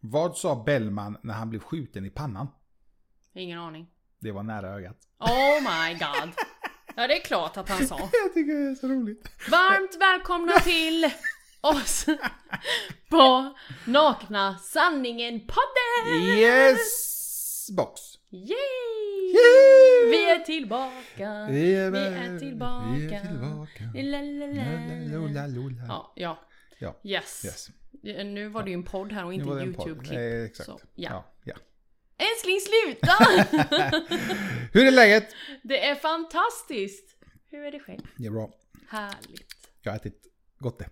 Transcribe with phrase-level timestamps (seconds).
[0.00, 2.48] Vad sa Bellman när han blev skjuten i pannan?
[3.34, 3.86] Ingen aning.
[4.18, 4.96] Det var nära ögat.
[5.18, 6.30] Oh my god.
[6.96, 7.98] Ja, det är klart att han sa.
[7.98, 9.28] Jag tycker det är så roligt.
[9.50, 11.10] Varmt välkomna till
[11.60, 12.06] oss
[13.08, 16.22] på Nakna Sanningen podden!
[16.22, 17.68] Yes!
[17.76, 18.00] Box.
[18.30, 18.46] Yay!
[19.34, 20.10] Yay!
[20.10, 21.46] Vi är tillbaka!
[21.50, 22.86] Vi är, Vi är tillbaka.
[22.94, 23.84] Vi är tillbaka.
[23.94, 24.46] La, la,
[25.76, 25.86] la.
[25.88, 26.38] Ja, ja.
[26.78, 26.94] Ja.
[27.04, 27.44] Yes.
[27.44, 27.70] Yes.
[28.02, 29.48] Nu var det ju en podd här och inte.
[29.48, 30.18] YouTube-klipp.
[30.18, 30.66] Eh, exakt.
[30.66, 31.10] Så, ja.
[31.10, 31.54] Ja, ja.
[32.18, 33.12] Älskling sluta!
[34.72, 35.34] Hur är läget?
[35.62, 37.16] det är fantastiskt!
[37.50, 38.00] Hur är det själv?
[38.16, 38.50] Det är bra.
[38.88, 39.70] Härligt.
[39.82, 40.22] Jag har ätit
[40.58, 40.88] gott det.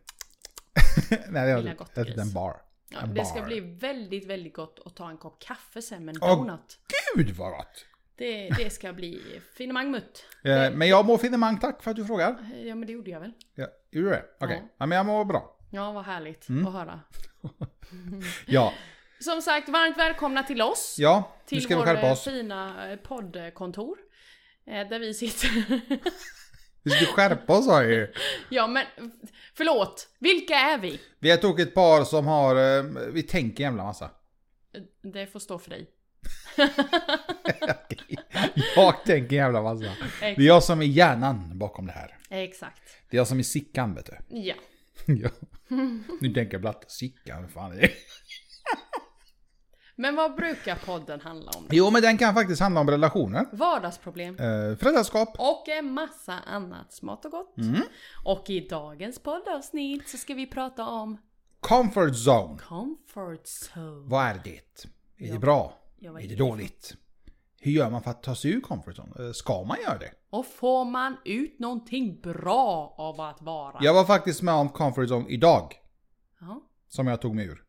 [1.28, 2.56] Nej, jag har ätit en bar.
[2.88, 3.46] Ja, En det ska bar.
[3.46, 6.78] bli väldigt, väldigt gott att ta en kopp kaffe sen med en Åh, donut.
[7.16, 7.86] Gud vad gott!
[8.16, 10.24] Det, det ska bli finemang mutt.
[10.44, 12.36] Eh, Men jag mår finemang, tack för att du frågar.
[12.64, 13.32] Ja men det gjorde jag väl.
[13.54, 14.24] Ja, gjorde du det?
[14.40, 14.62] Okej.
[14.62, 14.68] Ja.
[14.78, 15.57] Ja, men jag mår bra.
[15.70, 16.66] Ja vad härligt Mm.
[16.66, 17.00] att höra.
[18.46, 18.74] Ja,
[19.20, 20.96] Som sagt, varmt välkomna till oss.
[20.98, 22.24] ja till ska vi skärpa eh, oss.
[22.24, 23.98] fina eh, poddkontor.
[24.66, 25.80] Eh, Där vi sitter.
[26.82, 28.12] Vi ska skärpa oss har ju.
[28.50, 28.86] ja men
[29.54, 31.00] förlåt, vilka är vi?
[31.18, 32.82] Vi är ett tokigt par som har,
[33.12, 34.10] vi tänker jävla massa.
[35.02, 35.90] Det får stå för dig.
[38.76, 39.84] Jag tänker jävla massa.
[40.20, 42.18] Det är jag som är hjärnan bakom det här.
[42.30, 42.82] Exakt.
[43.10, 44.38] Det är jag som är Sickan vet du.
[44.40, 44.54] Ja.
[45.22, 45.30] ja.
[46.20, 47.90] Nu tänker jag blatta Sickan, vad fan är det?
[49.96, 51.66] Men vad brukar podden handla om?
[51.70, 53.46] Jo men den kan faktiskt handla om relationer.
[53.52, 54.34] Vardagsproblem.
[54.34, 55.36] Eh, föräldraskap.
[55.38, 57.58] Och en massa annat smått och gott.
[57.58, 57.82] Mm.
[58.24, 61.18] Och i dagens poddavsnitt så ska vi prata om
[61.60, 62.58] Comfort zone.
[62.58, 64.08] comfort zone.
[64.08, 64.86] Vad är det?
[65.26, 65.78] Är det bra?
[66.00, 66.94] Är det dåligt?
[67.60, 69.26] Hur gör man för att ta sig ur comfort zone?
[69.26, 70.10] Eh, Ska man göra det?
[70.30, 73.78] Och får man ut någonting bra av att vara?
[73.80, 75.72] Jag var faktiskt med om comfort zone idag.
[76.40, 76.60] Ja.
[76.88, 77.64] Som jag tog mig ur.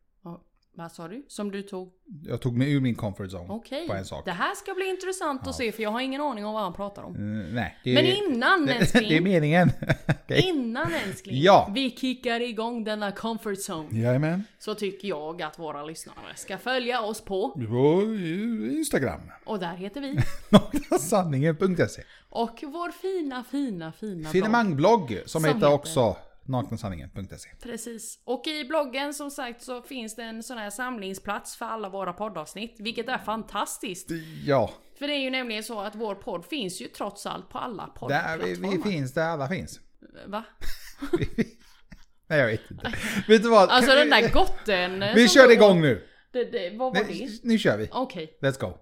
[0.80, 1.24] Vad sa du?
[1.28, 1.92] Som du tog?
[2.26, 3.46] Jag tog mig ur min comfort zone.
[3.48, 3.86] Okej.
[3.88, 4.24] På en sak.
[4.24, 6.72] Det här ska bli intressant att se för jag har ingen aning om vad han
[6.72, 7.14] pratar om.
[7.14, 7.78] Eh, nej.
[7.84, 9.22] Det, Men innan det, det är älskling.
[9.24, 9.70] meningen.
[10.24, 10.48] Okej.
[10.48, 11.40] Innan älskling.
[11.42, 11.70] Ja.
[11.74, 14.00] Vi kickar igång denna comfort zone.
[14.00, 14.44] Jajamän.
[14.58, 17.48] Så tycker jag att våra lyssnare ska följa oss på.
[17.50, 18.02] På
[18.78, 19.20] Instagram.
[19.44, 20.18] Och där heter vi.
[20.48, 24.32] Naknasanningen.se Och vår fina, fina, fina blogg.
[24.32, 27.48] Finemangblogg som, Som heter, heter- också naknasanningen.se.
[27.62, 28.18] Precis.
[28.24, 32.12] Och i bloggen som sagt så finns det en sån här samlingsplats för alla våra
[32.12, 32.76] poddavsnitt.
[32.78, 34.10] Vilket är fantastiskt.
[34.44, 37.58] Ja, För det är ju nämligen så att vår podd finns ju trots allt på
[37.58, 38.70] alla poddplattformar.
[38.70, 39.80] vi, vi finns där alla finns.
[40.26, 40.44] Va?
[42.26, 42.92] Nej jag vet inte.
[43.28, 43.68] vet du vad?
[43.68, 45.04] Alltså den där gotten...
[45.14, 46.06] Vi kör igång nu.
[46.32, 47.08] Det, det, vad var det?
[47.08, 47.88] Nej, nu kör vi.
[47.92, 48.38] Okej.
[48.42, 48.78] Let's go.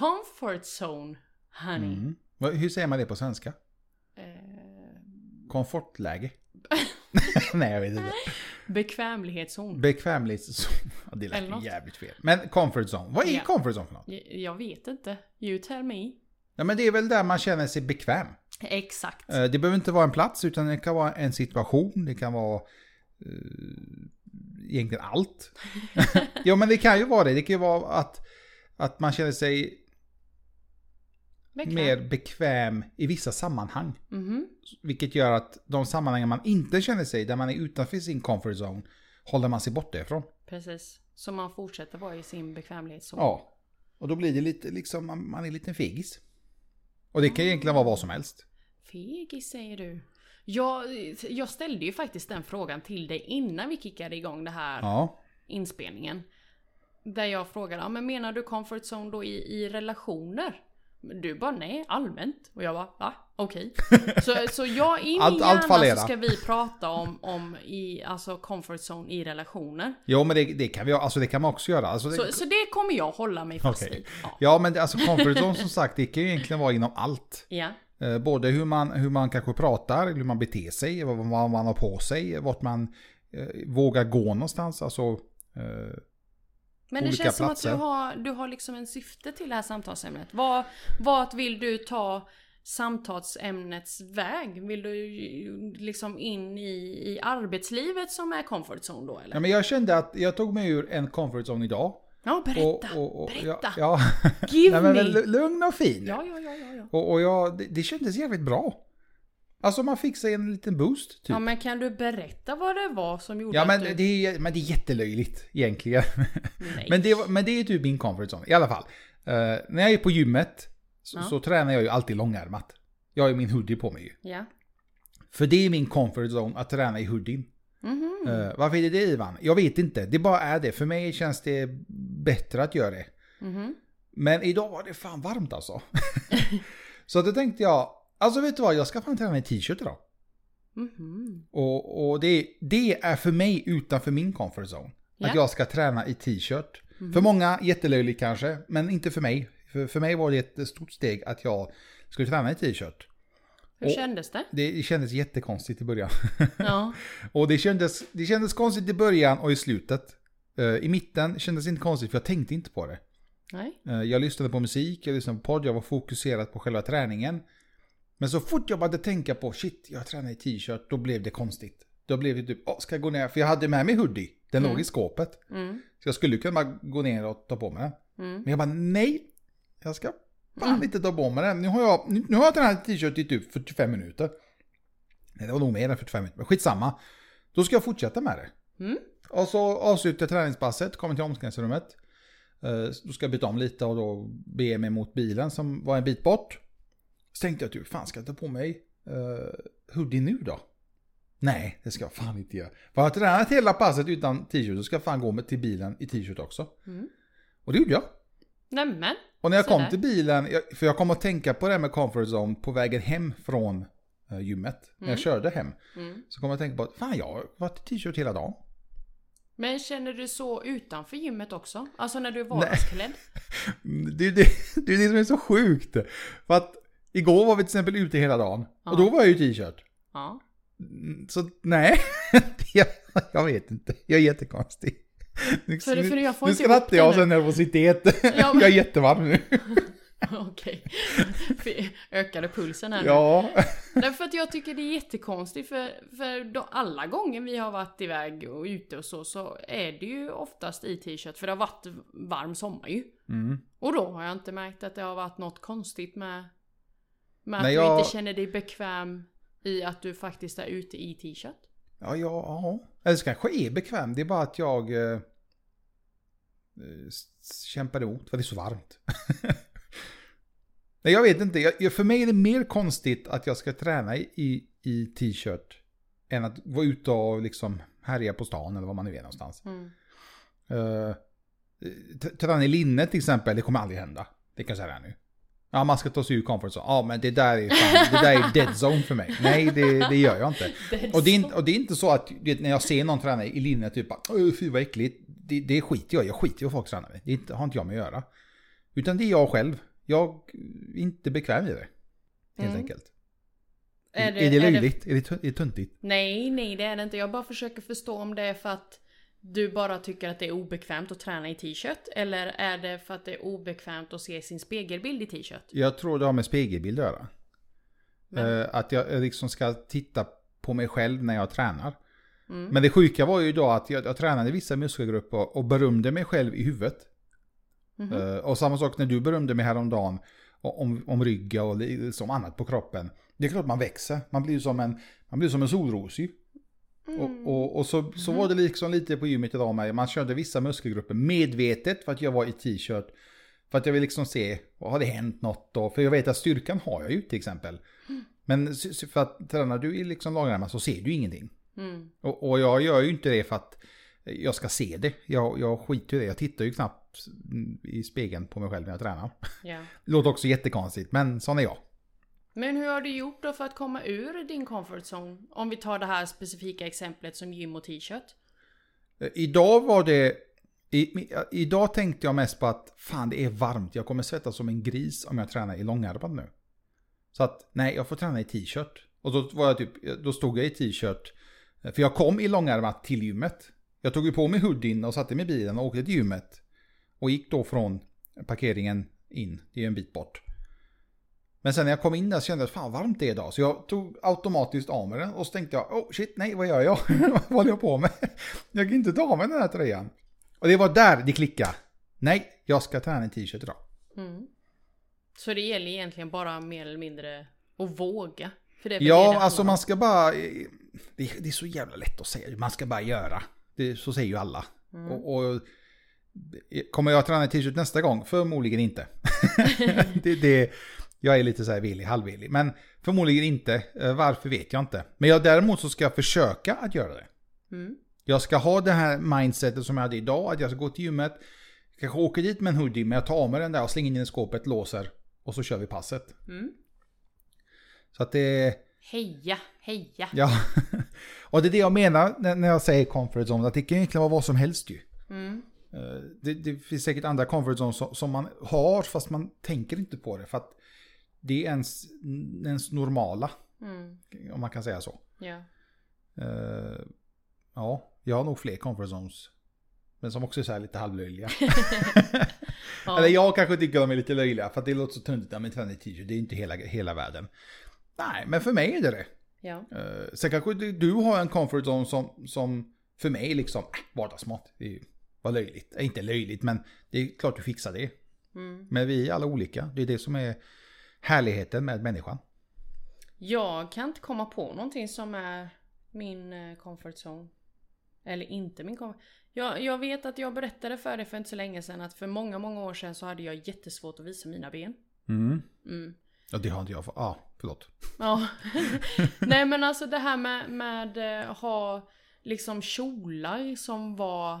[0.00, 1.18] Comfort zone,
[1.64, 1.92] honey.
[1.96, 2.16] Mm.
[2.58, 3.52] Hur säger man det på svenska?
[4.16, 4.24] Eh,
[5.48, 6.30] Komfortläge?
[7.54, 8.12] Nej jag vet inte.
[8.66, 9.80] bekvämlighetszon.
[9.80, 10.90] Bekvämlighetszon.
[11.20, 12.14] Det lät jävligt fel.
[12.22, 13.14] Men comfort zone.
[13.14, 13.40] Vad är Ja.
[13.44, 14.04] comfort zone för något?
[14.30, 15.16] Jag- vet inte.
[15.40, 16.12] You tell me.
[16.56, 18.26] Ja men det är väl där man känner sig bekväm.
[18.60, 19.30] Exakt.
[19.32, 22.04] Eh, Det behöver inte vara en plats utan det kan vara en situation.
[22.04, 22.60] Det kan vara
[23.26, 24.06] uh,
[24.68, 25.52] egentligen allt.
[26.44, 27.34] ja men det kan ju vara det.
[27.34, 28.26] Det kan ju vara att,
[28.76, 29.76] att man känner sig
[31.64, 31.74] Bekväm.
[31.74, 33.92] mer bekväm i vissa sammanhang.
[34.08, 34.48] Mhm.
[34.82, 38.56] Vilket gör att de sammanhang man inte känner sig, där man är utanför sin comfort
[38.60, 38.82] zone,
[39.24, 40.22] håller man sig borta ifrån.
[40.46, 41.00] Precis.
[41.14, 43.18] Så man fortsätter vara i sin bekvämlighetszon.
[43.20, 43.56] Ja.
[43.98, 46.20] Och då blir det lite liksom, man man är lite fegis.
[47.12, 48.46] Och det kan egentligen vara vad som helst.
[48.92, 50.00] Fegis säger du.
[50.44, 50.84] Jag,
[51.30, 55.20] jag ställde ju faktiskt den frågan till dig innan vi kickade igång det här Ja.
[55.46, 56.22] inspelningen.
[57.04, 60.62] Där jag frågade, ja, men menar du comfort zone då i, i relationer?
[61.00, 62.50] Du bara nej, allmänt.
[62.54, 63.14] Och jag bara, va?
[63.36, 63.72] Okej.
[64.24, 65.96] Så, så jag, i min Allt- allt hjärna fallerar.
[65.96, 69.94] så ska vi prata om, om i, alltså comfort zone i relationer.
[70.06, 71.86] Jo men det, det kan vi alltså det kan man också göra.
[71.86, 73.94] Alltså, det, Så, så det kommer jag hålla mig fast Okej.
[73.96, 74.06] vid.
[74.22, 74.36] Ja.
[74.40, 77.46] Ja men det, alltså comfort zone som sagt, det kan ju egentligen vara inom allt.
[77.48, 77.68] ja.
[78.00, 81.66] Eh, både hur man, hur man kanske pratar, hur man beter sig, vad, vad man
[81.66, 82.88] har på sig, vart man
[83.32, 84.82] eh, vågar gå någonstans.
[84.82, 85.02] Alltså,
[85.56, 85.96] eh,
[86.90, 89.62] Men det känns som att du har, du har liksom en syfte till det här
[89.62, 90.28] samtalsämnet.
[90.30, 90.64] Vad,
[91.00, 92.28] vart vill du ta
[92.62, 94.66] samtalsämnets väg?
[94.66, 94.92] Vill du
[95.78, 96.72] liksom in i,
[97.12, 99.34] i arbetslivet som är comfort zone då eller?
[99.34, 101.94] ja, men jag kände att jag tog mig ur en comfort zone idag.
[102.22, 102.88] Ja, berätta!
[102.96, 103.72] Och, och, och, berätta!
[103.76, 104.30] Ja, ja.
[104.48, 105.26] Give Nej, men, me!
[105.26, 106.06] lugn och fin.
[106.06, 106.84] Ja, ja, ja, ja.
[106.90, 108.74] Och, och jag, det, det kändes jävligt bra.
[109.62, 111.10] Alltså man fick sig en liten boost.
[111.10, 111.28] Typ.
[111.30, 113.94] Ja, men kan du berätta vad det var som gjorde Ja men att du...
[113.94, 116.02] det, är, men det är jättelöjligt egentligen.
[116.76, 116.86] Nej.
[116.90, 118.84] men, det, men det är typ min comfort zone i alla fall.
[119.24, 119.34] Eh,
[119.68, 120.68] när jag är på gymmet
[121.02, 121.22] så, Ja.
[121.22, 122.72] så tränar jag ju alltid långärmat.
[123.14, 124.30] Jag har ju min hoodie på mig ju.
[124.30, 124.44] Ja.
[125.32, 127.44] För det är min comfort zone att träna i hoodien.
[127.82, 128.24] Mhm.
[128.28, 129.38] Eh, varför är det det Ivan?
[129.40, 130.06] Jag vet inte.
[130.06, 130.72] Det bara är det.
[130.72, 131.68] För mig känns det
[132.24, 133.06] bättre att göra det.
[133.40, 133.74] Mhm.
[134.12, 135.82] Men idag var det fan varmt alltså.
[137.06, 137.90] så då tänkte jag,
[138.20, 139.96] alltså vet du vad, jag ska fan träna i t-shirt idag.
[140.74, 141.46] Mhm.
[141.50, 144.90] Och, och det, det är för mig utanför min comfort zone.
[145.16, 145.28] Ja.
[145.28, 146.82] Att jag ska träna i t-shirt.
[147.12, 149.48] För många jättelöjligt kanske, men inte för mig.
[149.72, 151.70] För, för mig var det ett stort steg att jag
[152.08, 153.06] skulle träna i t-shirt.
[153.78, 154.44] Hur Och- kändes det?
[154.52, 156.10] Det kändes jättekonstigt i början.
[156.56, 156.92] Ja.
[157.32, 160.16] och det kändes, det kändes konstigt i början och i slutet.
[160.58, 162.98] Eh, I mitten kändes det inte konstigt för jag tänkte inte på det.
[163.52, 163.80] Nej.
[163.88, 167.40] Eh, Jag lyssnade på musik, jag lyssnade på podd, jag var fokuserad på själva träningen.
[168.20, 171.30] Men så fort jag började tänka på shit, jag tränar i t-shirt, då blev det
[171.30, 171.86] konstigt.
[172.06, 173.28] Då blev det typ, ska jag gå ner?
[173.28, 175.38] För jag hade med mig hoodie, den låg i skåpet.
[175.50, 175.80] Mm.
[176.02, 178.26] Så jag skulle kunna gå ner och ta på mig den.
[178.26, 178.42] Mm.
[178.42, 179.26] Men jag bara, nej,
[179.82, 180.12] jag ska
[180.60, 181.62] fan inte ta på mig den.
[181.62, 184.30] Nu har jag, nu, nu har jag tränat i t-shirt i typ 45 minuter.
[185.32, 186.94] Nej, det var nog mer än 45 minuter, men skitsamma.
[187.52, 188.84] Då ska jag fortsätta med det.
[188.84, 188.98] Mm.
[189.30, 191.96] Och så avslutar jag träningspasset, kommer till omklädningsrummet.
[192.62, 195.98] Eh, Då ska jag byta om lite och då bege mig mot bilen som var
[195.98, 196.60] en bit bort.
[197.32, 200.60] Så tänkte jag typ, fan ska jag ta på mig uh, hoodie nu då?
[201.38, 202.68] Nej, det ska jag fan inte göra.
[202.68, 205.58] För jag har tränat hela passet utan t-shirt så ska jag fan gå med till
[205.58, 206.66] bilen i t-shirt också.
[206.86, 207.08] Mm.
[207.64, 208.02] Och det gjorde jag.
[208.68, 209.16] Nämen.
[209.40, 209.90] Och när jag kom där.
[209.90, 213.02] till bilen, för jag kom att tänka på det här med comfort zone på vägen
[213.02, 213.84] hem från
[214.30, 214.94] eh, gymmet.
[214.98, 215.72] När jag körde hem.
[215.96, 216.22] Mm.
[216.28, 218.52] Så kom jag att tänka på att fan jag har varit i t-shirt hela dagen.
[219.56, 221.86] Men känner du så utanför gymmet också?
[221.98, 223.12] Alltså när du är vardagsklädd?
[224.18, 224.46] Det är det,
[224.86, 225.96] det är det som är så sjukt.
[226.46, 226.74] För att
[227.12, 228.66] igår var vi till exempel ute hela dagen.
[228.84, 228.90] Ja.
[228.90, 229.84] Och då var jag ju t-shirt.
[230.12, 230.40] Ja.
[230.80, 232.00] Mm, Så nej,
[232.74, 232.86] jag,
[233.32, 233.94] jag vet inte.
[234.06, 234.96] Jag är jättekonstig.
[235.64, 237.18] Nu, För för jag får nu skrattar jag av nu.
[237.22, 238.00] sån nervositet.
[238.22, 239.38] Ja, men- Jag är jättevarm nu.
[240.38, 240.84] Okej.
[242.10, 243.06] Ökade pulsen här nu.
[243.08, 243.48] Ja.
[243.94, 248.00] Därför att jag tycker det är jättekonstigt för, för då, alla gånger vi har varit
[248.00, 251.56] iväg och ute och så, så är det ju oftast i t-shirt för det har
[251.56, 253.04] varit varm sommar ju.
[253.28, 253.58] Mm.
[253.78, 256.44] Och då har jag inte märkt att det har varit något konstigt med,
[257.44, 259.22] med att Nej, du jag- inte känner dig bekväm
[259.64, 261.56] i att du faktiskt är ute i t-shirt.
[261.98, 262.88] Ja, ja, ja.
[263.04, 264.14] Eller så kanske är bekväm.
[264.14, 265.20] Det är bara att jag eh, eh,
[267.66, 268.98] kämpar emot för det är så varmt.
[271.02, 271.58] Nej, jag vet inte.
[271.60, 275.82] Jag, jag- för mig är det mer konstigt att jag ska träna i, i, t-shirt
[276.28, 279.62] än att vara ute och liksom härja på stan eller var man nu är någonstans.
[279.64, 279.90] Mm.
[280.72, 281.14] Uh,
[282.38, 284.26] träna i linne till exempel, det kommer aldrig hända.
[284.54, 285.14] Det kan jag säga här nu.
[285.72, 286.84] Ja, man ska ta sig ur comfort zone.
[286.88, 289.36] Ja, men det där är, fan, det där är dead zone för mig.
[289.42, 290.70] Nej, det, det gör jag inte.
[291.12, 293.44] Och det, är och det är inte så att vet, när jag ser någon träna
[293.44, 295.24] i linne typ bara, "Åh, fy vad äckligt.
[295.26, 296.26] Det, det skiter jag.
[296.26, 297.20] Jag skiter i vad folk tränar med.
[297.24, 298.22] Det inte, har inte jag med att göra.
[298.94, 299.78] Utan det är jag själv.
[300.06, 300.28] Jag
[300.94, 301.88] är inte bekväm i det.
[302.58, 302.76] Helt Mm.
[302.76, 303.04] enkelt.
[304.12, 305.06] Är det- är det löjligt?
[305.06, 305.98] Är det, är det tuntigt?
[306.00, 307.16] Nej, nej det är det inte.
[307.16, 309.00] Jag bara försöker förstå om det är för att
[309.40, 312.08] du bara tycker att det är obekvämt att träna i t-shirt.
[312.16, 315.62] Eller är det för att det är obekvämt att se sin spegelbild i t-shirt?
[315.70, 317.28] Jag tror det har med spegelbild att göra.
[318.62, 320.26] Eh, att jag liksom ska titta
[320.60, 321.94] på mig själv när jag tränar.
[322.48, 322.64] Mm.
[322.64, 326.24] Men det sjuka var ju idag att jag, jag tränade vissa muskelgrupper och berömde mig
[326.24, 327.06] själv i huvudet.
[328.12, 330.18] Eh, och samma sak när du berömde mig häromdagen
[330.60, 333.10] om, om rygga och li- som annat på kroppen.
[333.36, 334.20] Det är klart man växer.
[334.30, 336.28] Man blir som en, man blir som en solros ju.
[337.18, 337.46] Mm.
[337.46, 339.94] Och, och, och så, så var det liksom lite på gymmet idag med.
[339.94, 343.06] Man körde vissa muskelgrupper medvetet för att jag var i t-shirt.
[343.70, 345.90] För att jag vill liksom se, har det hänt något då?
[345.90, 347.78] För jag vet att styrkan har jag ju till exempel.
[348.44, 351.48] Men s- s- för att tränar du i liksom lagrarna så ser du ingenting.
[351.76, 352.10] Mm.
[352.20, 353.76] Och, och jag gör ju inte det för att
[354.24, 355.12] jag ska se det.
[355.26, 356.26] Jag, jag skiter i det.
[356.26, 357.18] Jag tittar ju knappt
[357.82, 359.30] i spegeln på mig själv när jag tränar.
[360.04, 361.76] Det låter också jättekonstigt, men sån är jag.
[362.52, 365.38] Men hur har du gjort då för att komma ur din comfort zone?
[365.50, 368.34] Om vi tar det här specifika exemplet som gym och t-shirt.
[369.18, 370.36] Eh, idag var det...
[370.92, 373.94] I, idag tänkte jag mest på att fan det är varmt.
[373.94, 376.50] Jag kommer svettas som en gris om jag tränar i långärmad nu.
[377.32, 379.06] Så att nej, jag får träna i t-shirt.
[379.22, 381.32] Och då var jag typ, då stod jag i t-shirt.
[381.82, 383.70] Eh, för jag kom i långärmat till gymmet.
[384.00, 386.62] Jag tog ju på mig hoodien och satte mig i bilen och åkte till gymmet.
[387.18, 388.00] Och gick då från
[388.46, 389.60] parkeringen in.
[389.72, 390.42] Det är ju en bit bort.
[391.62, 393.30] Men sen när jag kom in där så kände jag att fan varmt det är
[393.30, 393.54] idag.
[393.54, 396.66] Så jag tog automatiskt av mig den och så tänkte jag, oh shit, nej vad
[396.66, 396.98] gör jag?
[397.08, 398.10] vad håller jag på med?
[398.72, 400.10] jag kan inte ta av mig den här tröjan.
[400.58, 401.74] Och det var där det klickade.
[402.18, 403.76] Nej, jag ska träna i t-shirt idag.
[404.16, 404.46] Mm.
[405.38, 407.46] Så det gäller egentligen bara mer eller mindre
[407.78, 408.50] att våga.
[408.82, 410.30] Ja, alltså man ska bara...
[410.30, 410.62] Det,
[411.16, 412.56] det är så jävla lätt att säga.
[412.56, 413.42] Man ska bara göra.
[413.76, 414.64] Det, så säger ju alla.
[414.92, 415.12] Mm.
[415.12, 415.60] Och, och,
[416.92, 418.24] kommer jag träna i t-shirt nästa gång?
[418.24, 419.06] Förmodligen inte.
[420.22, 420.70] det, det,
[421.20, 422.50] Jag är lite så här villig, halvvillig.
[422.50, 422.72] Men
[423.02, 423.82] förmodligen inte.
[424.00, 425.04] Eh, Varför vet jag inte.
[425.18, 427.26] Men jag, däremot så ska jag försöka att göra det.
[427.72, 427.96] Mm.
[428.24, 430.52] Jag ska ha det här mindsetet som jag hade idag.
[430.52, 431.32] Att jag ska gå till gymmet.
[432.00, 433.04] Kanske åka dit med en hoodie.
[433.04, 435.10] Men jag tar av mig den där och slänger in den i skåpet, låser.
[435.42, 436.34] Och så kör vi passet.
[436.48, 436.72] Mm.
[438.16, 438.74] Så att det...
[439.12, 440.28] Heja, heja.
[440.32, 440.50] Ja.
[441.42, 443.68] och det är det jag menar när när jag säger comfort zone.
[443.68, 445.00] Att det kan egentligen vara vad som helst ju.
[445.30, 445.62] Mm.
[445.92, 449.98] Eh, Det, det finns säkert andra comfort zones som, som man har fast man tänker
[449.98, 450.46] inte på det.
[450.46, 450.70] För att
[451.40, 452.04] det är ens,
[452.64, 453.50] ens normala.
[453.82, 454.18] Mm.
[454.52, 455.20] Om man kan säga så.
[455.38, 455.62] Ja.
[456.34, 457.00] Eh,
[457.74, 459.50] ja, jag har nog fler comfort zones.
[460.20, 461.48] Men som också är så här lite halvlöjliga.
[463.06, 463.18] Ja.
[463.18, 464.68] Eller jag kanske tycker de är lite löjliga.
[464.68, 466.28] För att det låter så tuntigt med träning t-shirt.
[466.28, 467.48] Det är inte hela, hela världen.
[468.18, 469.26] Nej, men för mig är det det.
[469.60, 469.84] ja.
[469.92, 474.16] Uh, sen kanske du, du har en comfort zone som, som för mig liksom, äh,
[474.16, 474.74] vardagsmat.
[474.78, 475.00] Det är
[475.42, 475.96] var löjligt.
[475.96, 476.78] Äh, inte löjligt, men
[477.10, 478.10] det är klart du fixar det.
[478.54, 478.86] Mm.
[478.90, 479.90] Men vi är alla olika.
[479.94, 480.54] Det är det som är
[481.20, 482.38] härligheten med människan.
[483.38, 485.68] Jag kan inte komma på någonting som är
[486.10, 487.48] min eh, comfort zone.
[488.24, 489.22] Eller inte min comfort
[489.52, 492.26] jag, jag vet att jag berättade för dig för inte så länge sedan att för
[492.26, 494.94] många, många år sedan så hade jag jättesvårt att visa mina ben.
[495.28, 495.62] Mm.
[495.86, 496.14] Mm.
[496.52, 497.04] Ja, det har inte jag.
[497.06, 497.88] Ja, ah, förlåt.
[498.18, 498.48] Ja.
[499.40, 502.08] Nej men alltså det här med, med eh, ha
[502.42, 504.60] liksom kjolar som var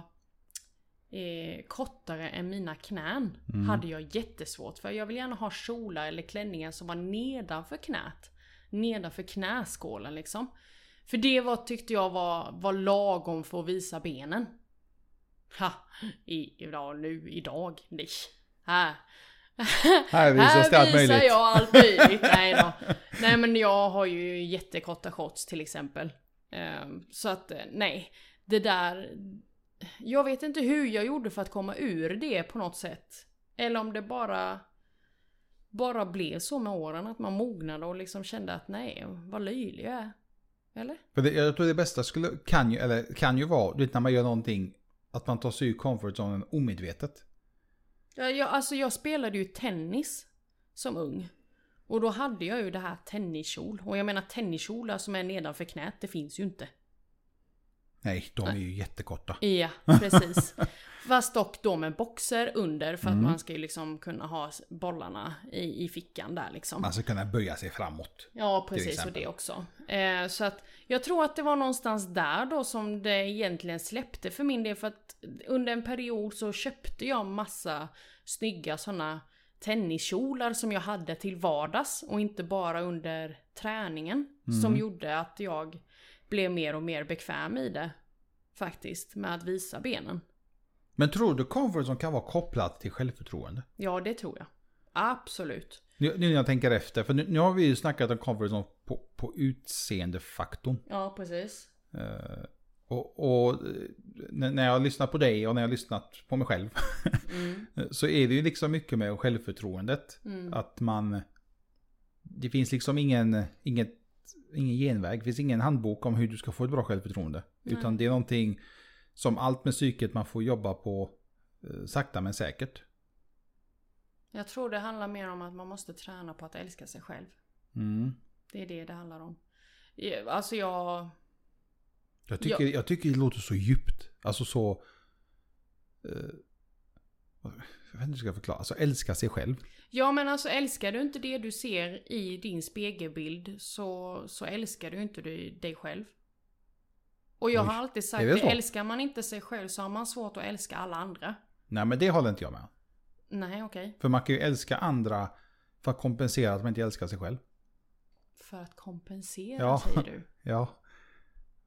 [1.12, 3.36] eh, kortare än mina knän.
[3.68, 4.90] Hade jag jättesvårt för.
[4.90, 8.30] Jag vill gärna ha kjolar eller klänningar som var nedanför knät.
[8.70, 10.50] Nedanför knäskålen liksom.
[11.06, 14.46] För det var, tyckte jag var, var lagom för att visa benen.
[15.58, 15.72] Ha!
[16.26, 18.08] I, idag, nu, idag, nej.
[18.64, 18.94] Här.
[20.10, 21.28] Här visas det allt Här visar möjligt.
[21.28, 22.22] jag allt möjligt.
[22.22, 22.72] Nej då.
[23.20, 26.12] Nej men jag har ju jättekorta shorts till exempel.
[26.50, 28.12] Ehm, Så att eh, nej.
[28.44, 29.10] Det där.
[29.98, 33.26] Jag vet inte hur jag gjorde för att komma ur det på något sätt.
[33.56, 34.60] Eller om det bara
[35.70, 39.84] bara blev så med åren att man mognade och liksom kände att nej, vad löjlig
[39.84, 40.12] jag är.
[40.74, 40.96] Eller?
[41.14, 43.94] För det, jag tror det bästa skulle, kan ju, eller kan ju vara, du vet
[43.94, 44.74] när man gör någonting,
[45.10, 47.24] att man tar sig ur comfort zonen omedvetet.
[48.14, 50.26] Ja, jag, alltså jag spelade ju tennis
[50.74, 51.28] som ung.
[51.86, 53.82] Och då hade jag ju det här tenniskjol.
[53.86, 56.68] Och jag menar tenniskjolar som är nedanför knät, det finns ju inte.
[58.02, 59.36] Nej, de är ju jättekorta.
[59.40, 60.54] Ja, precis.
[61.08, 63.24] Fast dock då med boxer under för att Mm.
[63.24, 66.82] man ska ju liksom kunna ha bollarna i, i fickan där liksom.
[66.82, 68.28] Man ska kunna böja sig framåt.
[68.32, 69.66] Ja, precis och det också.
[69.88, 74.30] Eh, så att jag tror att det var någonstans där då som det egentligen släppte
[74.30, 74.76] för min del.
[74.76, 75.16] För att
[75.48, 77.88] under en period så köpte jag massa
[78.24, 79.20] snygga sådana
[79.60, 84.28] tenniskjolar som jag hade till vardags och inte bara under träningen.
[84.62, 85.78] Som gjorde att jag
[86.30, 87.90] blev mer och mer bekväm i det.
[88.54, 90.20] Faktiskt, med att visa benen.
[90.94, 93.62] Men tror du comfort zone kan vara kopplat till självförtroende?
[93.76, 94.46] Ja, det tror jag.
[94.92, 95.82] Absolut.
[95.96, 98.50] Nu, nu när jag tänker efter, för nu, nu har vi ju snackat om comfort
[98.50, 100.76] zone på, på utseendefaktorn.
[100.88, 101.68] Ja, precis.
[101.94, 102.44] Eh,
[102.86, 103.58] och och eh,
[104.30, 106.70] när när jag har lyssnat på dig och när jag har lyssnat på mig själv.
[107.32, 107.66] Mm.
[107.90, 110.20] så är det ju liksom mycket med självförtroendet.
[110.24, 110.52] Mm.
[110.54, 111.20] Att man...
[112.22, 113.94] Det finns liksom ingen, inget,
[114.54, 115.20] ingen genväg.
[115.20, 117.42] Det finns ingen handbok om hur du ska få ett bra självförtroende.
[117.62, 117.74] Nej.
[117.74, 118.60] Utan det är någonting
[119.14, 121.10] som allt med psyket man får jobba på
[121.62, 122.82] eh, sakta men säkert.
[124.30, 127.26] Jag tror det handlar mer om att man måste träna på att älska sig själv.
[127.76, 128.14] Mm.
[128.52, 129.38] Det är det det handlar om.
[130.26, 131.08] Alltså jag...
[132.26, 134.10] Jag, tycker, jag tycker det låter så djupt.
[134.22, 134.82] Alltså så...
[136.04, 136.34] Eh,
[137.42, 137.60] jag vet
[137.92, 138.58] inte hur jag ska förklara.
[138.58, 139.56] Alltså älska sig själv.
[139.90, 144.90] Ja men alltså älskar du inte det du ser i din spegelbild så, så älskar
[144.90, 146.04] du inte du dig själv.
[147.38, 148.46] Och jag Oj, har alltid sagt är det det, så?
[148.46, 151.34] älskar man inte sig själv så har man svårt att älska alla andra.
[151.66, 152.66] Nej men det håller inte jag med.
[153.28, 153.98] Nej okej.
[154.00, 155.30] För man kan ju älska andra
[155.80, 157.38] för att kompensera att man inte älskar sig själv.
[158.44, 159.80] För att kompensera Ja.
[159.84, 160.28] säger du.
[160.42, 160.68] Ja,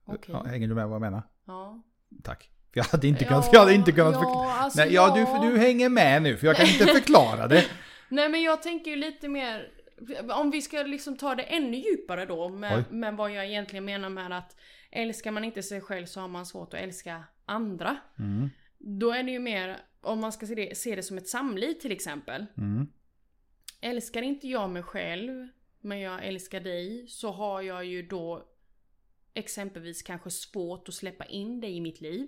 [0.06, 0.36] Okej.
[0.36, 1.24] ja hänger du med vad jag menar?
[1.46, 1.84] Ja.
[2.24, 2.50] Tack.
[2.74, 4.46] Jag hade inte kunnat, jag hade inte kunnat förklara.
[4.46, 7.48] ja, alltså Nej, ja, jag- du, du hänger med nu för jag kan inte förklara
[7.48, 7.66] det.
[8.10, 9.72] Nej men jag tänker ju lite mer
[10.34, 14.10] Om vi ska liksom ta det ännu djupare då med, med vad jag egentligen menar
[14.10, 14.56] med att
[14.92, 17.98] Älskar man inte sig själv så har man svårt att älska andra.
[18.20, 21.28] Mm, Då är det ju mer, om man ska se det, se det som ett
[21.28, 22.46] samliv till exempel.
[22.58, 22.88] mm,
[23.82, 25.48] Älskar inte jag mig själv,
[25.82, 28.44] men jag älskar dig, så har jag ju då
[29.34, 32.28] exempelvis kanske svårt att släppa in dig i mitt liv.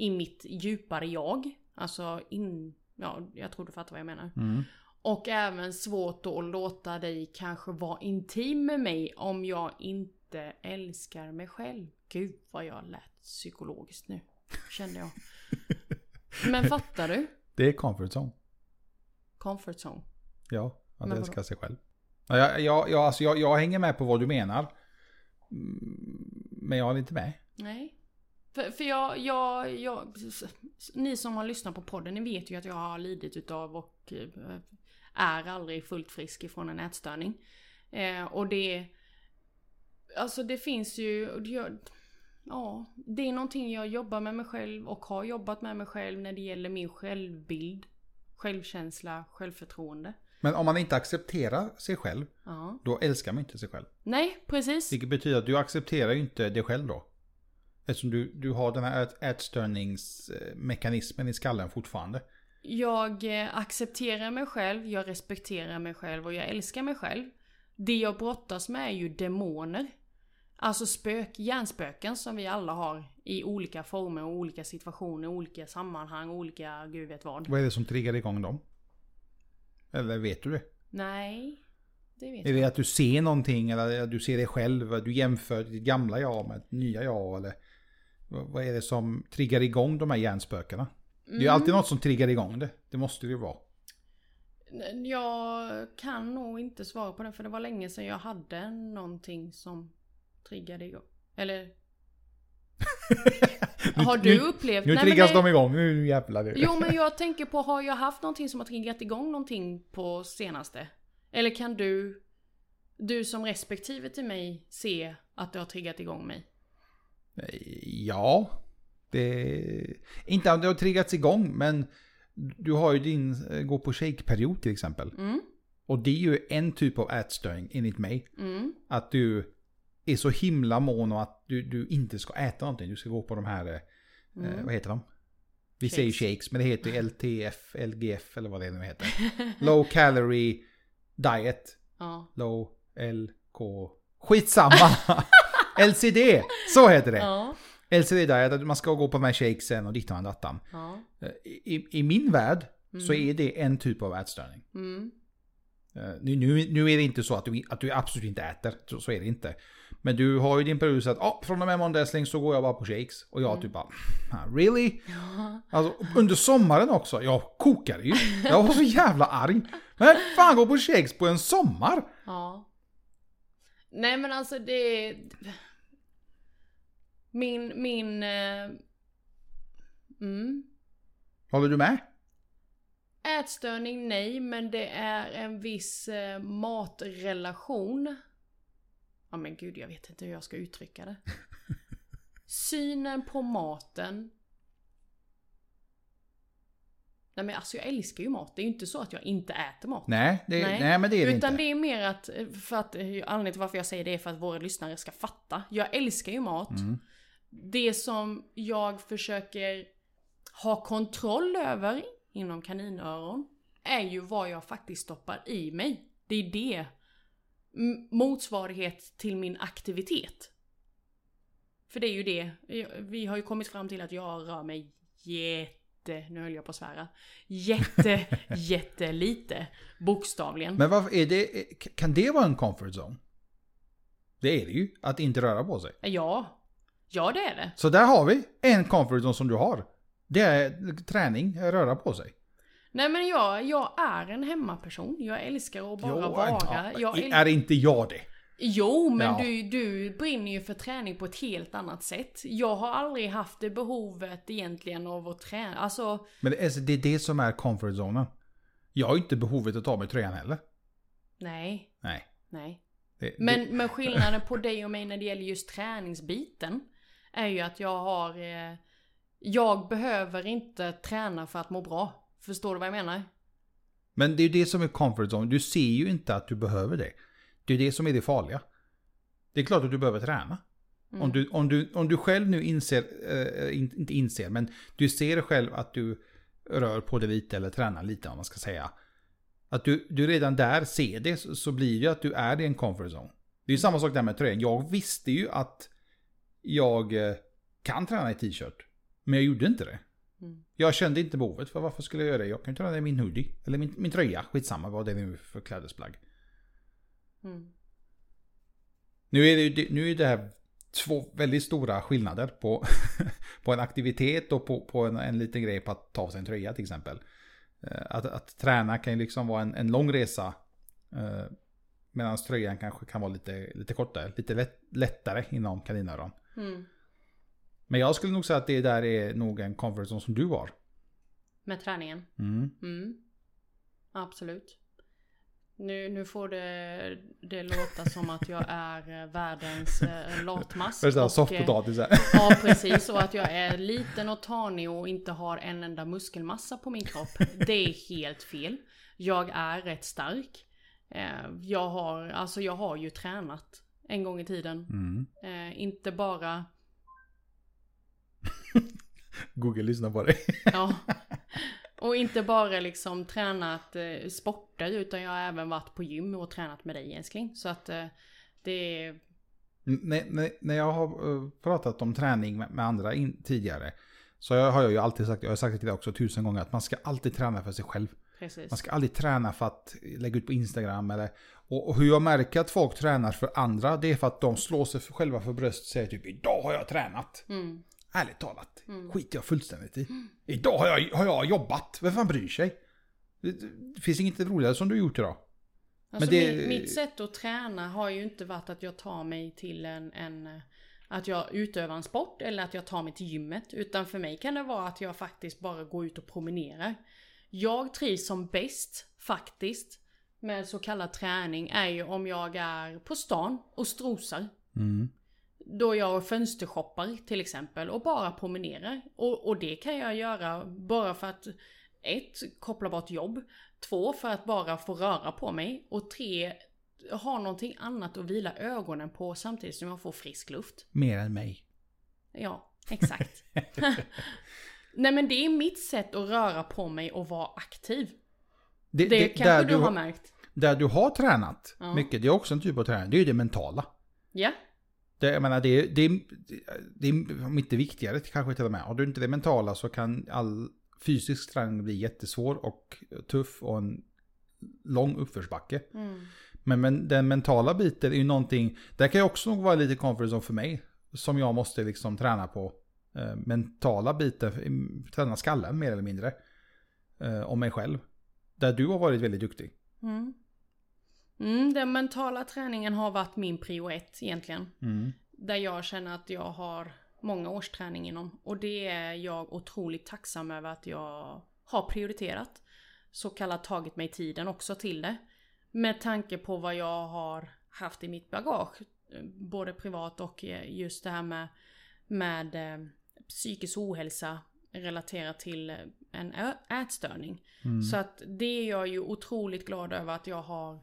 [0.00, 1.50] I mitt djupare jag.
[1.74, 4.30] Alltså in, ja, jag tror du fattar vad jag menar.
[4.36, 4.62] mm.
[5.02, 10.52] Och även svårt då att låta dig kanske vara intim med mig om jag inte
[10.62, 11.86] älskar mig själv.
[12.08, 14.20] Gud vad jag lät psykologiskt nu.
[14.70, 15.10] Kände jag.
[16.50, 17.26] Men fattar du?
[17.54, 18.30] Det är comfort zone.
[19.38, 20.02] Comfort zone.
[20.50, 21.76] Ja, att Men älska sig själv.
[22.26, 24.72] Ja, jag, jag, jag, alltså jag, jag hänger med på vad du menar.
[25.50, 25.78] Mm,
[26.50, 27.32] Men jag är inte med.
[27.56, 27.99] Nej.
[28.54, 30.14] För, för jag, jag, jag,
[30.94, 34.12] ni som har lyssnat på podden, ni vet ju att jag har lidit utav och
[34.12, 34.56] eh,
[35.14, 37.34] är aldrig fullt frisk ifrån en ätstörning.
[37.90, 38.86] Eh, och det,
[40.16, 41.78] alltså det finns ju, jag,
[42.44, 46.18] ja, det är någonting jag jobbar med mig själv och har jobbat med mig själv
[46.18, 47.86] när det gäller min självbild,
[48.36, 50.12] självkänsla, självförtroende.
[50.40, 52.78] Men om man inte accepterar sig själv, Ja.
[52.84, 53.86] då älskar man inte sig själv.
[54.02, 54.92] Nej, precis.
[54.92, 57.06] Vilket betyder att du accepterar ju inte dig själv då.
[57.90, 62.22] Eftersom du, du har den här ät- ätstörningsmekanismen i skallen fortfarande.
[62.62, 67.30] Jag eh, accepterar mig själv, jag respekterar mig själv och jag älskar mig själv.
[67.76, 69.86] Det jag brottas med är ju demoner.
[70.56, 76.30] Alltså spök, hjärnspöken som vi alla har i olika former och olika situationer, olika sammanhang,
[76.30, 77.48] olika gud vet vad.
[77.48, 78.58] Vad är det som triggar igång dem?
[79.92, 80.62] Eller vet du det?
[80.90, 81.64] Nej,
[82.14, 85.04] det vet Är jag det att du ser någonting eller att du ser dig själv?
[85.04, 87.38] Du jämför ditt gamla jag med ett nya jag?
[87.38, 87.52] Eller
[88.30, 90.86] vad är det som triggar igång de här hjärnspökena?
[91.24, 92.68] Det är ju alltid något som triggar igång det.
[92.90, 93.56] Det måste det ju vara.
[95.04, 99.52] Jag kan nog inte svara på det för det var länge sedan jag hade någonting
[99.52, 99.92] som
[100.48, 101.02] triggade igång.
[101.36, 101.70] Eller?
[103.94, 104.86] Har du nu- upplevt?
[104.86, 105.72] Nu Nej, men triggas det- de igång.
[105.72, 106.44] Nu jävlar.
[106.44, 106.52] du.
[106.56, 110.24] Jo men jag tänker på, har jag haft någonting som har triggat igång någonting på
[110.24, 110.86] senaste?
[111.32, 112.22] Eller kan du,
[112.96, 116.46] du som respektive till mig, se att det har triggat igång mig?
[117.82, 118.50] Ja.
[119.10, 119.96] Det...
[120.26, 121.86] Inte att det har triggats igång men
[122.34, 125.12] du har ju din eh, gå på shake-period till exempel.
[125.18, 125.40] Mm,
[125.86, 128.28] Och det är ju en typ av ätstörning enligt mig.
[128.38, 129.54] mm, Att du
[130.06, 132.90] är så himla mån om att du, du inte ska äta någonting.
[132.90, 133.80] Du ska gå på de här, eh,
[134.36, 134.64] mm.
[134.64, 135.00] vad heter de?
[135.78, 135.96] Vi Shakes.
[135.96, 139.06] säger shakes, men det heter ju LTF, LGF eller vad det nu heter.
[139.64, 140.58] Low calorie
[141.16, 141.76] diet.
[141.98, 142.32] Ja.
[142.34, 142.68] Low
[143.12, 143.90] LK.
[144.18, 144.96] Skitsamma!
[145.88, 146.42] LCD!
[146.74, 147.18] Så heter det.
[147.18, 147.54] Ja.
[147.90, 150.60] LCD diet, att man ska gå på de här shakesen och dittan och dattan.
[150.72, 150.98] Ja.
[151.44, 152.66] I, I min värld
[153.06, 154.62] så är det en typ av ätstörning.
[154.74, 155.10] Mm.
[155.96, 158.74] Eh, Nu, nu, nu är det inte så att du, att du absolut inte äter,
[158.86, 159.54] så, så är det inte.
[160.02, 162.54] Men du har ju din period att ah, från och med måndag älskling så går
[162.54, 163.26] jag bara på shakes.
[163.30, 163.86] Och jag typ bara,
[164.30, 165.00] "Ah, really?
[165.06, 165.60] Ja.
[165.70, 168.14] Alltså under sommaren också, jag kokade ju.
[168.44, 169.60] Jag var så jävla arg.
[169.96, 172.02] Men fan går på shakes på en sommar?
[172.26, 172.68] Ja.
[173.92, 175.14] Nej men alltså det...
[177.30, 178.22] Min, min...
[178.22, 178.70] eh,
[180.20, 180.62] Mm.
[181.50, 181.98] Håller du med?
[183.22, 188.16] Ätstörning nej, men det är en viss eh, matrelation.
[189.30, 191.16] Ja men gud, jag vet inte hur jag ska uttrycka det.
[192.46, 194.30] Synen på maten.
[197.34, 198.56] Nej men alltså jag älskar ju mat.
[198.56, 200.06] Det är ju inte så att jag inte äter mat.
[200.06, 200.98] Nej, det, nej.
[200.98, 201.62] men det är det Utan inte.
[201.62, 204.18] det är mer att, eh, för att, eh, anledningen till varför jag säger det är
[204.18, 205.62] för att våra lyssnare ska fatta.
[205.70, 206.70] Jag älskar ju mat.
[206.70, 206.98] Mm.
[207.50, 209.86] Det som jag försöker
[210.62, 213.48] ha kontroll över inom kaninöron
[213.82, 216.08] är ju vad jag faktiskt stoppar i mig.
[216.26, 216.86] Det är det.
[218.10, 220.50] Motsvarighet till min aktivitet.
[221.88, 222.50] För det är ju det.
[222.98, 226.70] Vi har ju kommit fram till att jag rör mig jätte, nu höll jag på
[226.70, 227.08] att svära,
[227.46, 229.66] jätte, jättelite.
[230.00, 230.74] Bokstavligen.
[230.76, 231.46] Men varför är det,
[231.94, 233.16] kan det vara en comfort zone?
[234.40, 235.92] Det är det ju, att inte röra på sig.
[236.00, 236.59] Ja.
[237.12, 237.70] Ja det är det.
[237.76, 239.84] Så där har vi en comfort zone som du har.
[240.26, 242.32] Det är träning, röra på sig.
[242.92, 245.16] Nej men jag, jag är en hemmaperson.
[245.18, 246.92] Jag älskar att bara Jo, vara.
[246.98, 248.20] ja, är inte jag det?
[248.62, 249.38] Jo, men Ja.
[249.44, 252.40] du, du brinner ju för träning på ett helt annat sätt.
[252.44, 255.74] Jag har aldrig haft det behovet egentligen av att träna.
[255.76, 258.24] Alltså, Men det är, det är det som är comfort zonen.
[258.92, 260.58] Jag har inte behovet att ta mig tröjan heller.
[261.38, 262.26] nej, Nej.
[262.48, 262.82] nej.
[263.18, 266.80] Det, Men, men skillnaden på dig och mig när det gäller just träningsbiten
[267.32, 268.38] är ju att jag har...
[268.38, 268.74] Eh,
[269.38, 272.28] jag behöver inte träna för att må bra.
[272.40, 273.22] Förstår du vad jag menar?
[274.14, 275.50] men det är ju det som är comfort zone.
[275.50, 277.12] Du ser ju inte att du behöver det.
[277.64, 278.60] Det är det som är det farliga.
[279.52, 280.58] Det är klart att du behöver träna.
[281.12, 281.22] Mm.
[281.22, 283.04] Om, du, om, du, om du själv nu inser,
[283.70, 286.22] in- inte inser, men du ser själv att du
[286.70, 288.90] rör på dig lite eller tränar lite om man ska säga.
[289.68, 292.60] Att du, du redan där ser det så, så blir det ju att du är
[292.60, 293.30] i en comfort zone.
[293.66, 294.60] Det är ju samma sak där med tröjan.
[294.60, 295.88] Jag visste ju att
[296.62, 297.34] jag eh,
[297.82, 298.86] kan träna i t-shirt.
[299.24, 299.98] Men jag gjorde inte det.
[300.40, 300.64] Mm.
[300.76, 302.46] Jag kände inte behovet för varför skulle jag göra det?
[302.48, 303.46] Jag kan ju träna i min hoodie.
[303.66, 304.42] Eller min, min tröja.
[304.52, 306.18] Skitsamma vad det är nu för klädesplagg.
[307.44, 307.72] Mm.
[309.30, 310.50] Nu är det, nu är det här
[311.04, 312.84] två väldigt stora skillnader på,
[313.64, 316.44] på en aktivitet och på, på en, en liten grej på att ta sig en
[316.44, 317.18] tröja till exempel.
[317.82, 320.54] Eh, Att, att träna kan ju liksom vara en, en lång resa.
[321.12, 321.44] eh,
[322.12, 326.30] Medan tröjan kanske kan vara lite, lite kortare, lite lätt, lättare inom kaninöron.
[326.60, 326.84] Mm.
[327.86, 330.46] Men jag skulle nog säga att det där är nog en comfort zone som du
[330.46, 330.70] har.
[331.64, 332.26] Med träningen.
[332.38, 332.70] Mm.
[332.82, 333.16] Mm.
[334.12, 334.76] Absolut.
[335.76, 341.00] Nu, nu får det, det låta som att jag är eh, världens eh, latmask.
[341.00, 342.08] Det är såhär och, eh, soffpotatis här.
[342.32, 346.78] Ja precis, och att jag är liten och tanig och inte har en enda muskelmassa
[346.78, 347.28] på min kropp.
[347.66, 348.76] Det är helt fel.
[349.16, 350.66] Jag är rätt stark.
[351.10, 354.86] Eh, Jag har, alltså jag har ju tränat en gång i tiden.
[354.90, 355.26] Mm.
[355.42, 356.64] Eh, Inte bara,
[359.54, 360.36] Google lyssnar på dig.
[360.64, 360.94] ja.
[362.00, 366.50] Och inte bara liksom tränat eh, sporter utan jag har även varit på gym och
[366.50, 367.56] tränat med dig älskling.
[367.56, 368.04] Så att eh,
[368.62, 369.20] det är,
[369.84, 373.92] när, när, när jag har eh, pratat om träning med, med andra in, tidigare.
[374.38, 376.60] Så har jag ju alltid sagt, jag har sagt det till dig också tusen gånger,
[376.60, 378.08] att man ska alltid träna för sig själv.
[378.40, 378.70] Precis.
[378.70, 381.30] Man ska aldrig träna för att lägga ut på Instagram eller...
[381.68, 384.56] Och, och hur jag märker att folk tränar för andra, det är för att de
[384.56, 387.44] slår sig för, själva för bröstet och säger typ idag har jag tränat.
[387.48, 387.82] Mm.
[388.12, 389.10] Ärligt talat, Mm.
[389.12, 390.06] skiter jag fullständigt i.
[390.46, 392.76] Idag har jag, har jag jobbat, vem fan bryr sig?
[393.40, 393.52] Det,
[393.94, 395.36] det finns inget roligare som du gjort idag.
[396.12, 399.54] Alltså det- mitt, mitt sätt att träna har ju inte varit att jag tar mig
[399.56, 400.60] till en, en
[401.08, 403.74] att jag utövar en sport eller att jag tar mig till gymmet.
[403.74, 406.94] Utan för mig kan det vara att jag faktiskt bara går ut och promenerar.
[407.50, 410.00] Jag trivs som bäst faktiskt
[410.40, 414.48] med så kallad träning är ju om jag är på stan och strosar.
[414.76, 415.08] Mm.
[415.58, 419.00] Då jag fönstershoppar till exempel och bara promenerar.
[419.16, 421.46] Och, och det kan jag göra bara för att
[422.02, 423.40] ett, koppla bort jobb.
[423.80, 425.86] Två, för att bara få röra på mig.
[425.90, 426.52] Och tre,
[427.10, 430.86] ha någonting annat att vila ögonen på samtidigt som jag får frisk luft.
[430.90, 431.64] Mer än mig.
[432.32, 433.44] Ja, exakt.
[434.94, 438.10] Nej men det är mitt sätt att röra på mig och vara aktiv.
[438.90, 440.32] Det, kanske där du du, har märkt.
[440.54, 441.94] där du har tränat Ja.
[441.94, 443.86] mycket, det är också en typ av träning, det är ju det mentala.
[444.32, 444.52] Ja,
[445.18, 446.08] Det, jag menar, det, det,
[446.94, 448.80] det är om inte viktigare kanske till och med.
[448.80, 450.68] Har du inte det mentala så kan all
[451.06, 452.96] fysisk träning bli jättesvår och
[453.30, 454.02] tuff och en
[454.84, 455.82] lång uppförsbacke.
[455.94, 456.20] mm.
[456.64, 459.94] Men, men den mentala biten är ju någonting, där kan jag också nog vara lite
[459.94, 460.82] zone för mig.
[461.12, 462.72] Som jag måste liksom träna på.
[463.14, 464.52] Eh, mentala biten,
[465.12, 466.32] träna skallen mer eller mindre.
[467.20, 467.98] Eh, om mig själv.
[468.54, 469.72] Där du har varit väldigt duktig.
[470.02, 470.34] Mm.
[471.38, 474.70] Mm, den mentala träningen har varit min prio ett egentligen.
[474.82, 475.12] Mm.
[475.32, 476.92] Där jag känner att jag har
[477.22, 478.40] många års träning inom.
[478.42, 482.62] Och det är jag otroligt tacksam över att jag har prioriterat.
[483.10, 485.16] Så kallat tagit mig tiden också till det.
[485.70, 488.80] Med tanke på vad jag har haft i mitt bagage.
[489.12, 491.48] eh, Både privat och eh, just det här med,
[492.06, 492.86] med eh,
[493.30, 494.38] psykisk ohälsa
[494.72, 495.76] relaterat till eh,
[496.12, 496.34] en
[496.82, 497.42] ätstörning.
[497.64, 497.82] Mm.
[497.82, 500.80] Så att det är jag ju otroligt glad över att jag har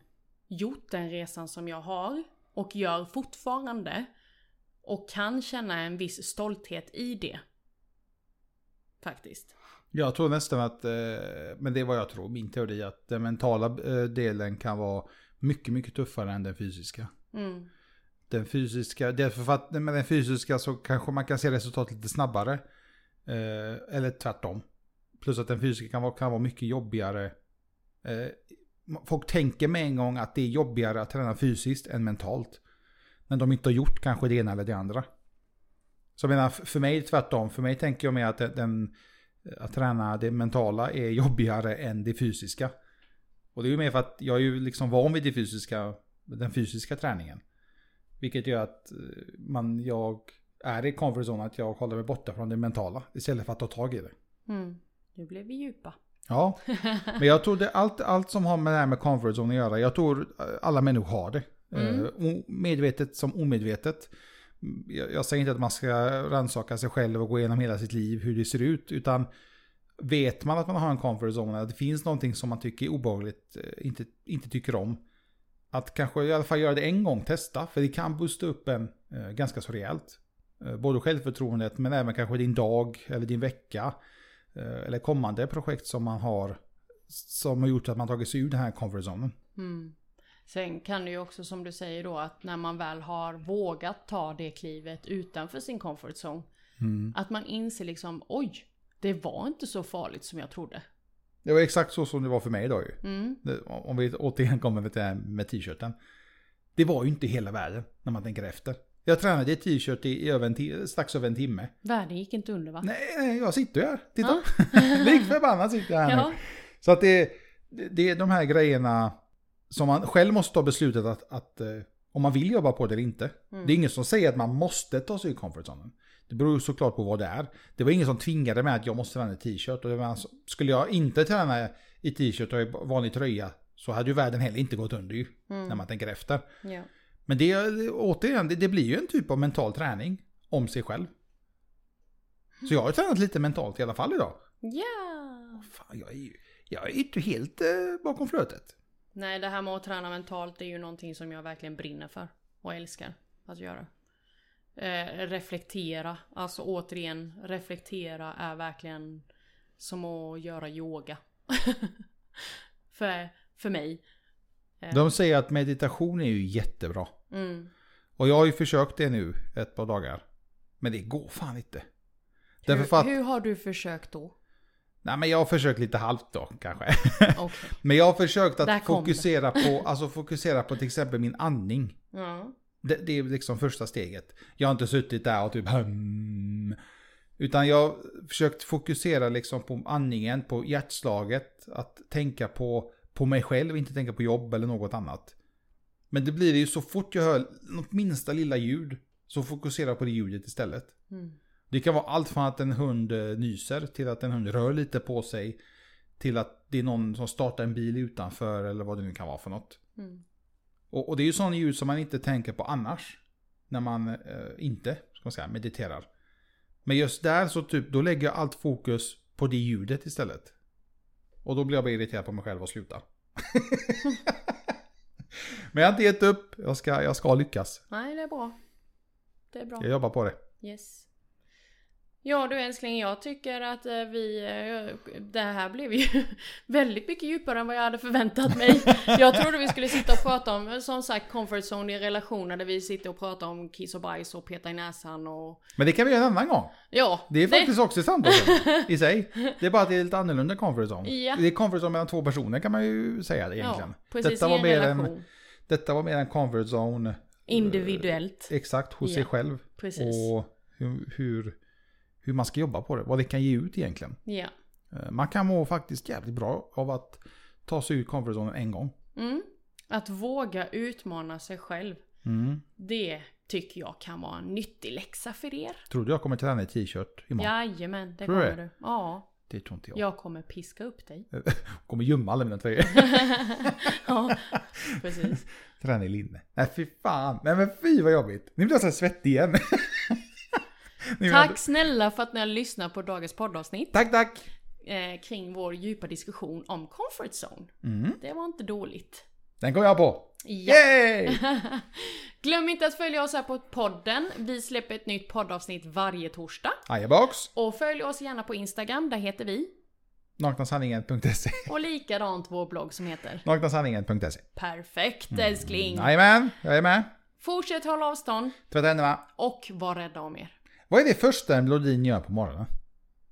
[0.47, 4.05] gjort den resan som jag har och gör fortfarande.
[4.81, 7.39] Och kan känna en viss stolthet i det.
[9.01, 9.55] Faktiskt.
[9.91, 10.91] Jag tror nästan att, eh,
[11.57, 15.05] men det är vad jag tror, min teori, att den mentala eh, delen kan vara
[15.39, 17.07] mycket, mycket tuffare än den fysiska.
[17.33, 17.69] Mm.
[18.29, 22.09] Den fysiska, därför för att med den fysiska så kanske man kan se resultat lite
[22.09, 22.53] snabbare.
[23.27, 24.61] Eh, eller tvärtom.
[25.21, 27.25] Plus att den fysiska kan vara, kan vara mycket jobbigare.
[28.03, 28.27] Eh,
[29.05, 32.61] folk tänker med en gång att det är jobbigare att träna fysiskt än mentalt.
[33.27, 35.03] Men de inte har gjort kanske det ena eller det andra.
[36.15, 37.49] Så jag menar, för mig tvärtom.
[37.49, 38.95] För mig tänker jag mer att den,
[39.43, 42.69] eh, att träna det mentala är jobbigare än det fysiska.
[43.53, 45.93] Och det är ju mer för att jag är ju liksom van vid det fysiska,
[46.25, 47.39] den fysiska träningen.
[48.19, 48.97] Vilket gör att eh,
[49.37, 50.19] man, jag
[50.63, 53.03] är i comfort zone, att jag håller mig borta från det mentala.
[53.13, 54.11] Istället för att ta tag i det.
[54.53, 54.75] Mm.
[55.13, 55.93] Nu blev vi djupa.
[56.29, 56.59] Ja,
[57.19, 59.55] men jag tror det, allt, allt som har med det här med comfort zone att
[59.57, 61.43] göra, jag tror eh, alla människor har det.
[61.71, 61.99] Mm.
[62.05, 64.09] Eh, o- medvetet som omedvetet.
[64.61, 65.89] Mm, Jag, jag säger inte att man ska
[66.29, 69.25] rannsaka sig själv och gå igenom hela sitt liv, hur det ser ut, utan
[70.03, 72.85] vet man att man har en comfort zone, att det finns någonting som man tycker
[72.85, 74.97] är obehagligt, eh, inte, inte tycker om,
[75.69, 78.67] att kanske i alla fall göra det en gång, testa, för det kan boosta upp
[78.67, 80.19] en eh, ganska så rejält.
[80.65, 83.93] Eh, både självförtroendet, men även kanske din dag eller din vecka.
[84.53, 86.57] Eh, eller kommande projekt som man har
[87.09, 89.31] som har gjort att man tagit sig ur den här comfort zonen.
[89.57, 89.95] Mm.
[90.45, 94.07] Sen kan det ju också som du säger då att när man väl har vågat
[94.07, 96.43] ta det klivet utanför sin comfort zone.
[96.81, 97.13] Mm.
[97.15, 98.65] Att man inser liksom oj,
[98.99, 100.81] det var inte så farligt som jag trodde.
[101.47, 103.09] Det var exakt så som det var för mig idag ju.
[103.09, 103.35] Mm.
[103.65, 105.93] Om vi återigen kommer med här med t-shirten.
[106.75, 108.75] Det var ju inte hela världen när man tänker efter.
[109.03, 111.67] Jag tränade i t-shirt i, över en strax över en timme.
[111.81, 112.81] Världen gick inte under va?
[112.83, 113.99] Nej, nej, jag sitter ju här.
[114.15, 114.41] Titta.
[115.05, 116.27] Lik förbannat sitter jag här Ja.
[116.29, 116.35] nu.
[116.79, 117.31] Så att det,
[117.69, 119.11] det, det är de här grejerna.
[119.69, 121.67] som man själv måste ta beslutet att, att eh,
[122.11, 123.29] om man vill jobba på det eller inte.
[123.49, 125.91] Det är ingen som säger att man måste ta sig ur comfort zonen.
[126.27, 127.47] Det beror ju såklart på vad det är.
[127.75, 129.85] Det var ingen som tvingade mig att jag måste träna i t-shirt.
[129.85, 131.69] Och alltså, skulle jag inte träna
[132.01, 135.25] i t-shirt och i vanlig tröja så hade ju världen heller inte gått under ju.
[135.47, 136.39] När man tänker efter.
[136.61, 136.81] Ja.
[137.25, 137.55] Men det,
[137.89, 141.05] återigen, det, det blir ju en typ av mental träning om sig själv.
[142.67, 144.33] Så jag har tränat lite mentalt i alla fall idag.
[144.59, 145.63] Ja!
[145.71, 146.33] Fan, jag är ju
[146.69, 147.67] jag är inte helt eh,
[148.03, 148.75] bakom flötet.
[149.17, 152.27] Nej, det här med att träna mentalt är ju någonting som jag verkligen brinner för.
[152.61, 153.13] Och älskar
[153.45, 153.87] att göra.
[154.75, 159.23] Eh, reflektera, alltså återigen, reflektera är verkligen
[159.77, 161.17] som att göra yoga.
[162.91, 164.01] för, för mig.
[164.93, 167.07] De säger att meditation är ju jättebra.
[167.31, 167.69] Mm.
[168.15, 170.23] Och jag har ju försökt det nu ett par dagar.
[170.79, 171.83] Men det går fan inte.
[172.61, 174.36] Hur, att, hur har du försökt då?
[175.07, 176.85] Nej men jag har försökt lite halvt då kanske.
[177.37, 177.69] Okej.
[177.81, 178.81] men jag har försökt att det.
[178.85, 181.97] fokusera på, alltså fokusera på till exempel min andning.
[182.11, 182.51] Ja.
[182.81, 184.33] Det, det är liksom första steget.
[184.57, 186.75] Jag har inte suttit där och typ hmm,
[187.37, 191.67] Utan jag har försökt fokusera liksom på andningen, på hjärtslaget.
[191.71, 195.35] Att tänka på, på mig själv, inte tänka på jobb eller något annat.
[196.09, 198.97] Men det blir ju så fort jag hör något minsta lilla ljud.
[199.27, 200.85] Så fokusera på det ljudet istället.
[201.11, 201.33] Mm.
[201.69, 204.73] Det kan vara allt från att en hund eh, nyser till att en hund rör
[204.73, 205.59] lite på sig.
[206.17, 209.27] Till att det är någon som startar en bil utanför eller vad det nu kan
[209.27, 209.79] vara för något.
[209.97, 210.23] Mm.
[210.89, 213.19] Och, och det är ju sådana ljud som man inte tänker på annars.
[213.67, 214.15] När man eh,
[214.57, 216.07] inte, ska man säga, mediterar.
[216.83, 220.53] Men just där så typ, då lägger jag allt fokus på det ljudet istället.
[221.43, 223.01] Och då blir jag bara irriterad på mig själv och slutar.
[225.71, 227.81] Men jag har inte gett upp, jag ska, jag ska lyckas.
[227.87, 228.59] Nej, det är bra.
[229.51, 229.79] Det är bra.
[229.81, 230.35] Jag jobbar på det.
[230.61, 231.06] Yes.
[232.29, 234.39] Ja du älskling, jag tycker att eh, vi...
[235.09, 236.07] eh, Det här blev ju
[236.65, 238.81] väldigt mycket djupare än vad jag hade förväntat mig.
[239.19, 242.65] Jag trodde vi skulle sitta och prata om, som sagt, comfort zone i relationer där
[242.65, 245.61] vi sitter och pratar om kiss och bajs och peta i näsan och...
[245.77, 246.69] Men det kan vi göra en annan gång.
[246.89, 247.19] Ja!
[247.29, 248.33] Det är faktiskt också samtal
[248.87, 249.31] i sig.
[249.59, 251.09] Det är bara att det är lite annorlunda comfort zone.
[251.09, 251.35] Ja.
[251.39, 253.89] Det är comfort zone mellan två personer kan man ju säga det egentligen.
[253.97, 255.05] Ja, precis detta, i var en mer relation.
[255.05, 255.23] en,
[255.67, 258.47] detta var mer en comfort zone Individuellt.
[258.51, 259.57] exakt hos Ja, sig själv.
[259.77, 260.31] precis.
[260.31, 260.45] Och
[260.77, 261.55] hur, hur,
[262.27, 263.03] hur man ska jobba på det.
[263.03, 264.15] Vad det kan ge ut egentligen.
[264.23, 264.47] Ja.
[264.91, 267.19] Eh, Man kan må faktiskt jävligt bra av att
[267.65, 268.89] ta sig ur comfort zone en gång.
[269.15, 269.41] Mm.
[269.87, 271.95] Att våga utmana sig själv.
[272.25, 272.61] Mm.
[272.75, 275.71] Det tycker jag kan vara en nyttig läxa för er.
[275.91, 277.51] Tror du jag kommer träna i t-shirt imorgon?
[277.53, 278.63] Jajamän, det Tror kommer det?
[278.63, 278.69] du.
[278.79, 279.99] Ja, Det tror inte jag.
[279.99, 281.29] jag kommer piska upp dig.
[281.87, 282.83] kommer gömma alla mina tröjor.
[284.07, 284.37] ja,
[285.01, 285.45] precis.
[285.81, 286.41] Träna i linne.
[286.53, 287.39] Nej fy fan.
[287.43, 288.51] Nej men fy vad jobbigt.
[288.55, 289.55] Nu blir jag så svettig igen.
[291.31, 294.39] Tack snälla för att ni har lyssnat på dagens poddavsnitt Tack tack.
[294.85, 297.67] eh, kring vår djupa diskussion om comfort zone.
[297.83, 298.13] Mm.
[298.21, 299.23] Det var inte dåligt.
[299.59, 300.23] Den kommer jag på.
[300.43, 300.75] Ja.
[300.75, 301.37] Yay!
[302.41, 304.31] Glöm inte att följa oss här på podden.
[304.37, 306.71] Vi släpper ett nytt poddavsnitt varje torsdag.
[306.87, 307.37] Ajabox.
[307.53, 309.67] Och följ oss gärna på Instagram, där heter vi.
[310.39, 315.95] Naknasanningen.se Och likadant vår blogg som heter Naknasanningen.se Perfekt älskling!
[315.95, 317.03] Jajamän, jag är med.
[317.41, 319.19] Fortsätt hålla avstånd Tvätta händerna.
[319.35, 320.51] och var rädda om er.
[320.87, 322.65] Vad är det första en blondin gör på morgonen?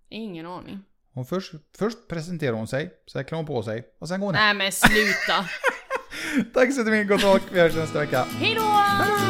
[0.10, 0.80] Ingen aning.
[1.14, 4.36] Hon först, först presenterar hon sig, sen klär hon på sig och sen går hon
[4.36, 4.58] hem.
[4.58, 5.50] Nej men sluta!
[6.54, 7.44] Tack så mycket, gott folk.
[7.52, 8.24] Vi hörs nästa vecka.
[8.24, 8.62] Hejdå!
[8.62, 9.25] Hej då!